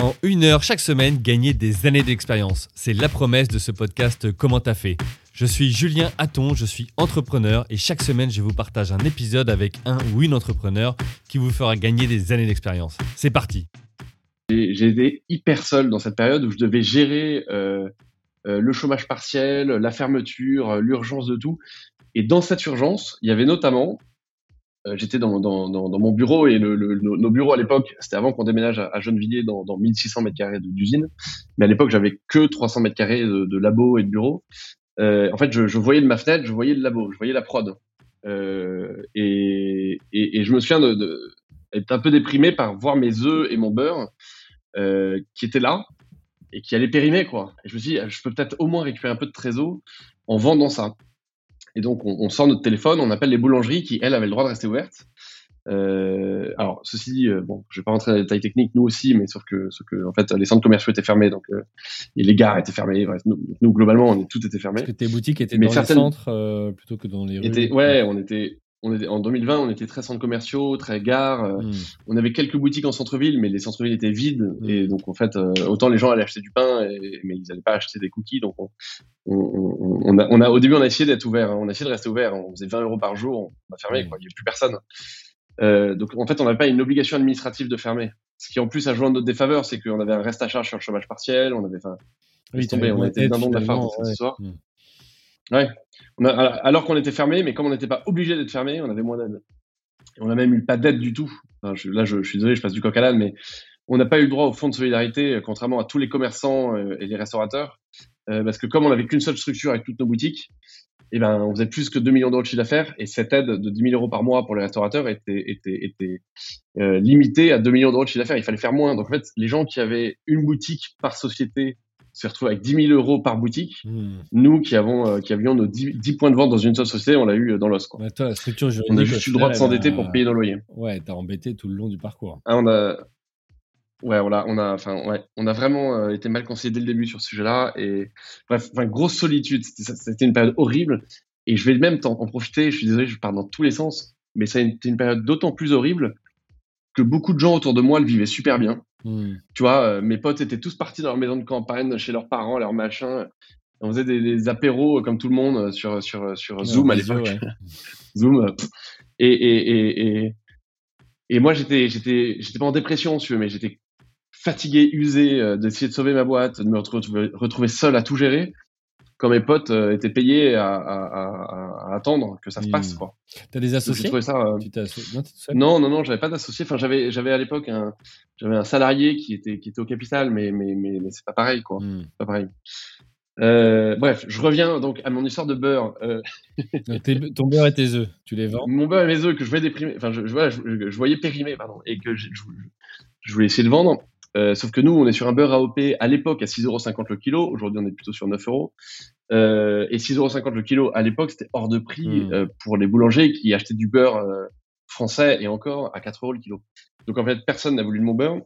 [0.00, 2.68] En une heure chaque semaine, gagner des années d'expérience.
[2.76, 4.96] C'est la promesse de ce podcast Comment t'as fait
[5.32, 9.50] Je suis Julien Hatton, je suis entrepreneur et chaque semaine, je vous partage un épisode
[9.50, 10.96] avec un ou une entrepreneur
[11.28, 12.96] qui vous fera gagner des années d'expérience.
[13.16, 13.66] C'est parti
[14.50, 17.88] J'ai été hyper seul dans cette période où je devais gérer euh,
[18.46, 21.58] euh, le chômage partiel, la fermeture, euh, l'urgence de tout.
[22.14, 23.98] Et dans cette urgence, il y avait notamment
[24.94, 28.44] j'étais dans, dans, dans, mon bureau et le, nos bureaux à l'époque, c'était avant qu'on
[28.44, 31.08] déménage à, à Gennevilliers dans, dans 1600 mètres carrés d'usine.
[31.58, 34.44] Mais à l'époque, j'avais que 300 mètres carrés de, de labo et de bureau.
[35.00, 37.32] Euh, en fait, je, je, voyais de ma fenêtre, je voyais le labo, je voyais
[37.32, 37.76] la prod.
[38.26, 41.20] Euh, et, et, et, je me souviens de, de,
[41.72, 44.08] être un peu déprimé par voir mes œufs et mon beurre
[44.76, 45.84] euh, qui étaient là
[46.52, 47.54] et qui allaient périmer, quoi.
[47.64, 49.78] Et je me suis dit, je peux peut-être au moins récupérer un peu de trésor
[50.26, 50.94] en vendant ça.
[51.76, 54.30] Et donc, on, on, sort notre téléphone, on appelle les boulangeries qui, elles, avaient le
[54.30, 55.06] droit de rester ouvertes.
[55.68, 58.82] Euh, alors, ceci dit, euh, bon, je vais pas rentrer dans les détails techniques, nous
[58.82, 61.62] aussi, mais sauf que, sauf que en fait, les centres commerciaux étaient fermés, donc euh,
[62.16, 63.04] et les gares étaient fermées.
[63.04, 64.80] Bref, nous, nous, globalement, on est tout était fermé.
[64.80, 67.72] Parce que tes boutiques étaient mais dans les centres euh, plutôt que dans les rues.
[67.72, 71.48] Ouais, on était, on était, en 2020, on était très centres commerciaux, très gares.
[71.48, 71.72] Mm.
[72.06, 74.54] On avait quelques boutiques en centre-ville, mais les centres-villes étaient vides.
[74.60, 74.70] Mm.
[74.70, 77.44] Et donc, en fait, euh, autant les gens allaient acheter du pain, et, mais ils
[77.48, 78.40] n'allaient pas acheter des cookies.
[78.40, 78.70] Donc, on,
[79.26, 81.50] on, on, a, on, a, au début, on a essayé d'être ouvert.
[81.50, 81.58] Hein.
[81.60, 82.34] On a essayé de rester ouvert.
[82.34, 83.52] On faisait 20 euros par jour.
[83.68, 84.04] On a fermé.
[84.04, 84.08] Mm.
[84.08, 84.18] Quoi.
[84.18, 84.76] Il n'y avait plus personne.
[85.60, 88.12] Euh, donc, en fait, on n'avait pas une obligation administrative de fermer.
[88.36, 90.46] Ce qui, en plus, a joué en notre défaveur, c'est qu'on avait un reste à
[90.46, 91.52] charge sur le chômage partiel.
[91.52, 91.96] On avait, enfin,
[92.54, 92.92] oui, tombé.
[92.92, 94.38] On était d'un nombre d'affaires cette histoire.
[95.50, 95.68] Ouais.
[96.18, 98.90] On a, alors qu'on était fermé, mais comme on n'était pas obligé d'être fermé, on
[98.90, 99.40] avait moins d'aide.
[100.20, 101.32] On n'a même eu pas d'aide du tout.
[101.62, 103.34] Là, je, suis désolé, je passe du coq à l'âne, mais
[103.88, 106.08] on n'a pas eu le droit au fonds de solidarité, euh, contrairement à tous les
[106.08, 107.80] commerçants euh, et les restaurateurs,
[108.28, 110.50] euh, parce que comme on n'avait qu'une seule structure avec toutes nos boutiques,
[111.10, 113.46] eh ben, on faisait plus que 2 millions d'euros de chiffre d'affaires, et cette aide
[113.46, 116.20] de 10 000 euros par mois pour les restaurateurs était, était, était
[116.76, 118.36] limitée à 2 millions d'euros de chiffre d'affaires.
[118.36, 118.94] Il fallait faire moins.
[118.94, 121.78] Donc en fait, les gens qui avaient une boutique par société
[122.18, 123.76] se retrouver avec 10 000 euros par boutique.
[123.84, 124.18] Mmh.
[124.32, 126.86] Nous qui avons, euh, qui avions nos 10, 10, points de vente dans une seule
[126.86, 127.86] société, on l'a eu dans l'os.
[127.86, 128.00] Quoi.
[128.00, 130.32] Ouais, toi, la structure on a juste eu le droit de s'endetter pour payer nos
[130.32, 130.56] loyers.
[130.68, 132.40] Ouais, t'as embêté tout le long du parcours.
[132.44, 132.96] Ah, on a,
[134.02, 136.80] ouais, on a, on a, enfin, ouais, on a vraiment euh, été mal conseillé dès
[136.80, 137.72] le début sur ce sujet-là.
[137.76, 138.10] Et
[138.48, 139.62] bref, enfin, grosse solitude.
[139.64, 141.04] C'était une période horrible.
[141.46, 142.72] Et je vais même en, en profiter.
[142.72, 145.24] Je suis désolé, je pars dans tous les sens, mais ça a été une période
[145.24, 146.16] d'autant plus horrible
[146.94, 148.82] que beaucoup de gens autour de moi le vivaient super bien.
[149.04, 149.34] Mmh.
[149.54, 152.28] Tu vois, euh, mes potes étaient tous partis dans leur maison de campagne, chez leurs
[152.28, 153.26] parents, leurs machins.
[153.80, 156.96] On faisait des, des, apéros comme tout le monde sur, sur, sur ouais, Zoom à
[156.96, 157.26] l'époque.
[157.26, 157.38] Ouais.
[158.16, 158.54] Zoom.
[159.20, 160.34] Et, et, et, et,
[161.30, 163.78] et moi, j'étais, j'étais, j'étais pas en dépression, tu veux, mais j'étais
[164.32, 168.16] fatigué, usé euh, d'essayer de sauver ma boîte, de me retrouver, retrouver seul à tout
[168.16, 168.52] gérer
[169.18, 172.94] quand mes potes euh, étaient payés à, à, à, attendre que ça se passe.
[172.94, 173.16] Quoi.
[173.50, 174.58] T'as des associés ça, euh...
[175.54, 176.64] Non, non, non, non, j'avais pas d'associé.
[176.64, 177.94] Enfin, j'avais, j'avais à l'époque un,
[178.36, 181.32] j'avais un salarié qui était, qui était au capital, mais, mais, mais, mais c'est pas
[181.32, 181.80] pareil, quoi.
[181.80, 182.06] Mm.
[182.16, 182.48] Pas pareil.
[183.40, 185.94] Euh, bref, je reviens donc à mon histoire de beurre.
[186.02, 186.22] Euh...
[187.34, 188.66] ton beurre et tes œufs, tu les vends?
[188.68, 190.96] Mon beurre et mes œufs que je voyais déprimer, enfin, je, je, voilà, je, je,
[190.96, 192.28] voyais périmer, pardon, et que je,
[193.20, 194.02] je voulais essayer de vendre.
[194.36, 197.16] Euh, sauf que nous, on est sur un beurre AOP à l'époque à 6,50€ le
[197.16, 197.48] kilo.
[197.48, 198.74] Aujourd'hui, on est plutôt sur 9 euros.
[199.32, 202.32] Euh, et 6,50€ le kilo à l'époque, c'était hors de prix mmh.
[202.32, 204.46] euh, pour les boulangers qui achetaient du beurre euh,
[204.86, 206.62] français et encore à 4 euros le kilo.
[207.06, 208.40] Donc en fait, personne n'a voulu de mon beurre.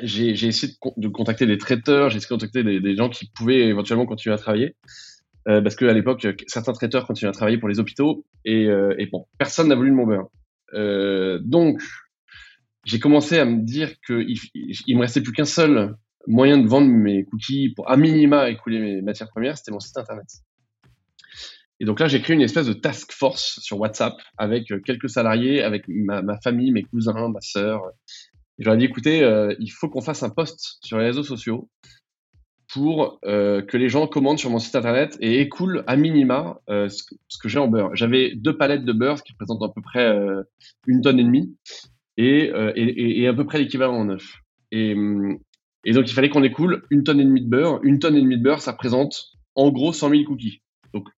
[0.00, 3.10] J'ai essayé de, con de, contacter des traiteurs, j'ai essayé de contacter des, des, gens
[3.10, 4.76] qui pouvaient éventuellement continuer à travailler.
[5.48, 9.26] Euh, parce qu'à l'époque, certains traiteurs continuaient à travailler pour les hôpitaux et, et bon,
[9.38, 11.40] personne n'a voulu de mon beurre.
[11.42, 11.82] donc,
[12.84, 16.88] j'ai commencé à me dire qu'il il me restait plus qu'un seul moyen de vendre
[16.88, 20.26] mes cookies pour à minima écouler mes matières premières, c'était mon site internet.
[21.82, 25.10] Et donc là, j'ai créé une espèce de task force sur WhatsApp avec euh, quelques
[25.10, 27.82] salariés, avec ma, famille, mes cousins, ma sœur.
[28.58, 31.68] Et j'aurais dit, écoutez, euh, il faut qu'on fasse un post sur les réseaux sociaux
[32.72, 37.02] pour euh, que les gens commandent sur mon site internet et écoulent à minima ce
[37.40, 37.96] que, j'ai en beurre.
[37.96, 40.08] J'avais deux palettes de beurre, qui représente à peu près
[40.86, 41.54] une tonne et demie,
[42.16, 44.16] et, et, et à peu près l'équivalent en.
[44.70, 45.38] Et, hum,
[45.84, 47.80] et donc, il fallait qu'on écoule une tonne et demie de beurre.
[47.82, 50.62] Une tonne et demie de beurre, ça représente en gros 100 000 cookies.
[50.94, 51.08] Donc,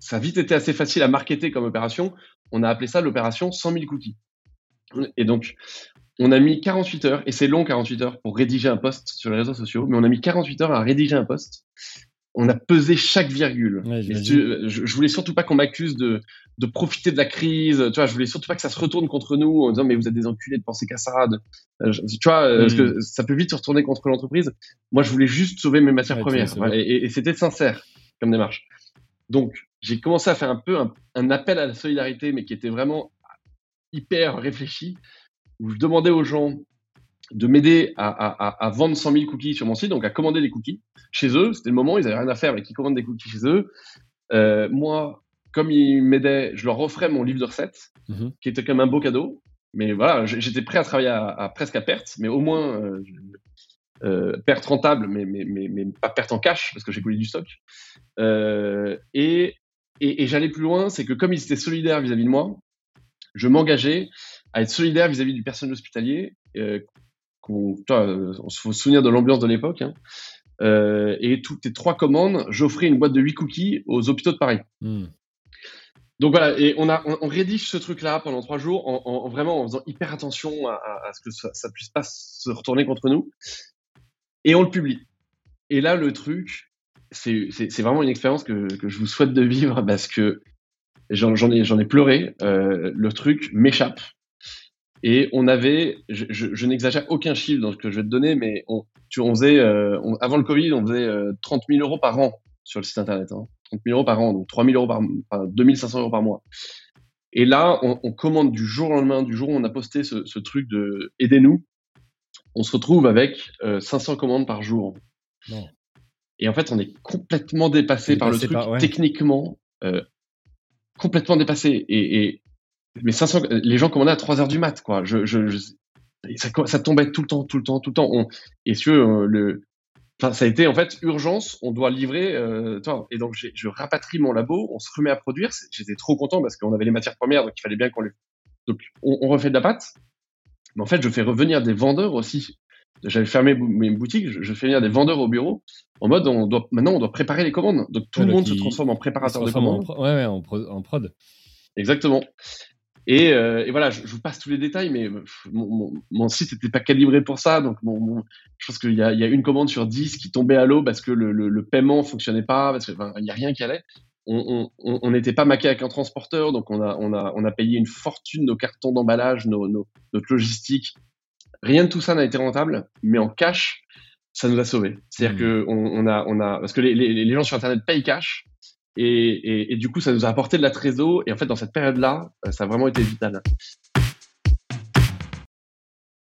[0.00, 2.12] ça a vite été assez facile à marketer comme opération.
[2.50, 4.16] On a appelé ça l'opération 100 000 cookies.
[5.16, 5.54] Et donc,
[6.18, 9.30] on a mis 48 heures, et c'est long 48 heures pour rédiger un post sur
[9.30, 11.64] les réseaux sociaux, mais on a mis 48 heures à rédiger un post
[12.34, 13.82] on a pesé chaque virgule.
[13.86, 16.20] Ouais, je, je, voulais surtout pas qu'on m'accuse de,
[16.58, 17.78] de profiter de la crise.
[17.92, 19.94] Tu vois, je voulais surtout pas que ça se retourne contre nous en disant mais
[19.94, 21.28] vous êtes des enculés de penser qu'à ça.
[21.28, 21.38] De,
[21.82, 22.58] euh, tu vois, mmh.
[22.58, 24.52] parce que ça peut vite se retourner contre l'entreprise.
[24.90, 27.84] Moi, je voulais juste sauver mes matières ouais, premières et, et c'était sincère
[28.20, 28.66] comme démarche.
[29.28, 32.52] Donc, j'ai commencé à faire un peu un, un, appel à la solidarité, mais qui
[32.52, 33.12] était vraiment
[33.92, 34.96] hyper réfléchi,
[35.60, 36.54] où je demandais aux gens
[37.30, 40.40] de m'aider à, à, à, vendre 100 000 cookies sur mon site, donc à commander
[40.40, 41.52] des cookies chez eux.
[41.52, 43.70] C'était le moment, ils avaient rien à faire, mais ils commandent des cookies chez eux.
[44.32, 45.22] Euh, moi,
[45.52, 48.32] comme ils m'aidaient, je leur offrais mon livre de recettes, mhm.
[48.40, 49.40] qui était quand même un beau cadeau.
[49.72, 53.02] Mais voilà, j'étais prêt à travailler à, presque à perte, mais au moins euh,
[54.04, 57.16] euh, perte rentable, mais, mais, mais, mais, pas perte en cash, parce que j'ai coulé
[57.16, 57.46] du stock.
[58.18, 59.54] Et,
[60.00, 62.56] et, et j'allais plus loin, c'est que comme ils étaient solidaires vis-à-vis de moi,
[63.34, 64.08] je m'engageais
[64.52, 66.36] à être solidaire vis-à-vis du personnel hospitalier.
[66.56, 66.80] Euh,
[67.48, 69.82] on, on se faut souvenir de l'ambiance de l'époque.
[69.82, 69.94] Hein.
[70.60, 74.38] Euh, et toutes les trois commandes, j'offrais une boîte de 8 cookies aux hôpitaux de
[74.38, 74.60] Paris.
[74.80, 75.06] Hmm.
[76.20, 79.60] Donc voilà, et on, a, on, rédige ce truc-là pendant trois jours en, en, vraiment
[79.60, 83.08] en faisant hyper attention à, à, ce que ça, ça puisse pas se retourner contre
[83.08, 83.30] nous.
[84.44, 85.00] Et on le publie.
[85.70, 86.70] Et là, le truc,
[87.10, 90.40] c'est vraiment une expérience que, que, je vous souhaite de vivre parce que
[91.10, 92.36] j'en ai, ai pleuré.
[92.42, 94.00] Euh, le truc m'échappe.
[95.06, 98.08] Et on avait, je, je, je n'exagère aucun chiffre dans ce que je vais te
[98.08, 101.06] donner, mais on, tu, on faisait, euh, avant le Covid, on faisait
[101.42, 102.32] 30 euh, 000 euros par an
[102.64, 103.30] sur le site internet.
[103.32, 103.46] Hein.
[103.64, 106.42] 30 000 euros par an, donc 3 000 euros par, enfin, 2500 euros par mois.
[107.34, 110.04] Et là, on, on, commande du jour au lendemain, du jour où on a posté
[110.04, 111.62] ce, ce truc de aidez-nous,
[112.54, 114.96] on se retrouve avec 500 euh, commandes par jour.
[116.38, 120.00] Et en fait, on est complètement dépassé, par le truc techniquement, euh,
[120.98, 121.84] complètement dépassé.
[121.88, 122.42] Et, et,
[123.02, 125.04] mais 500, les gens commandaient à 3 heures du mat, quoi.
[125.04, 125.58] Je, je, je
[126.36, 128.08] ça, ça, tombait tout le temps, tout le temps, tout le temps.
[128.10, 128.28] On,
[128.64, 129.62] et si euh, le,
[130.22, 131.58] enfin, ça a été en fait urgence.
[131.62, 132.34] On doit livrer.
[132.34, 134.70] Euh, toi, et donc, je rapatrie mon labo.
[134.72, 135.50] On se remet à produire.
[135.70, 138.10] J'étais trop content parce qu'on avait les matières premières, donc il fallait bien qu'on les.
[138.66, 139.92] Donc, on, on refait de la pâte.
[140.76, 142.58] Mais en fait, je fais revenir des vendeurs aussi.
[143.02, 145.62] J'avais fermé mes boutiques, je, fais venir des vendeurs au bureau
[146.00, 147.86] en mode on doit maintenant on doit préparer les commandes.
[147.90, 149.84] Donc tout le monde se transforme en préparateur de commandes.
[149.88, 151.12] En, ouais, ouais, en, prod.
[151.76, 152.22] Exactement.
[153.06, 155.10] Et, euh, et, voilà, je, vous passe tous les détails, mais
[155.52, 157.60] mon, mon, site n'était pas calibré pour ça.
[157.60, 158.22] Donc, mon,
[158.58, 161.00] je pense qu'il y, y, a une commande sur 10 qui tombait à l'eau parce
[161.00, 163.82] que le, le, le paiement fonctionnait pas, parce qu'il n'y a rien qui allait.
[164.26, 167.76] On n'était pas maqué avec un transporteur, donc on a, on, a, on a payé
[167.78, 170.94] une fortune nos cartons d'emballage, nos, nos, notre logistique.
[171.62, 173.84] Rien de tout ça n'a été rentable, mais en cash,
[174.32, 174.96] ça nous a sauvés.
[175.10, 175.40] C'est-à-dire mmh.
[175.40, 178.02] que on, on, a, on a, parce que les, les, les, gens sur Internet payent
[178.02, 178.46] cash,
[178.96, 181.22] et, et, du coup, ça nous a apporté de la trésor.
[181.26, 183.42] Et en fait, dans cette période-là, ça a vraiment été vital.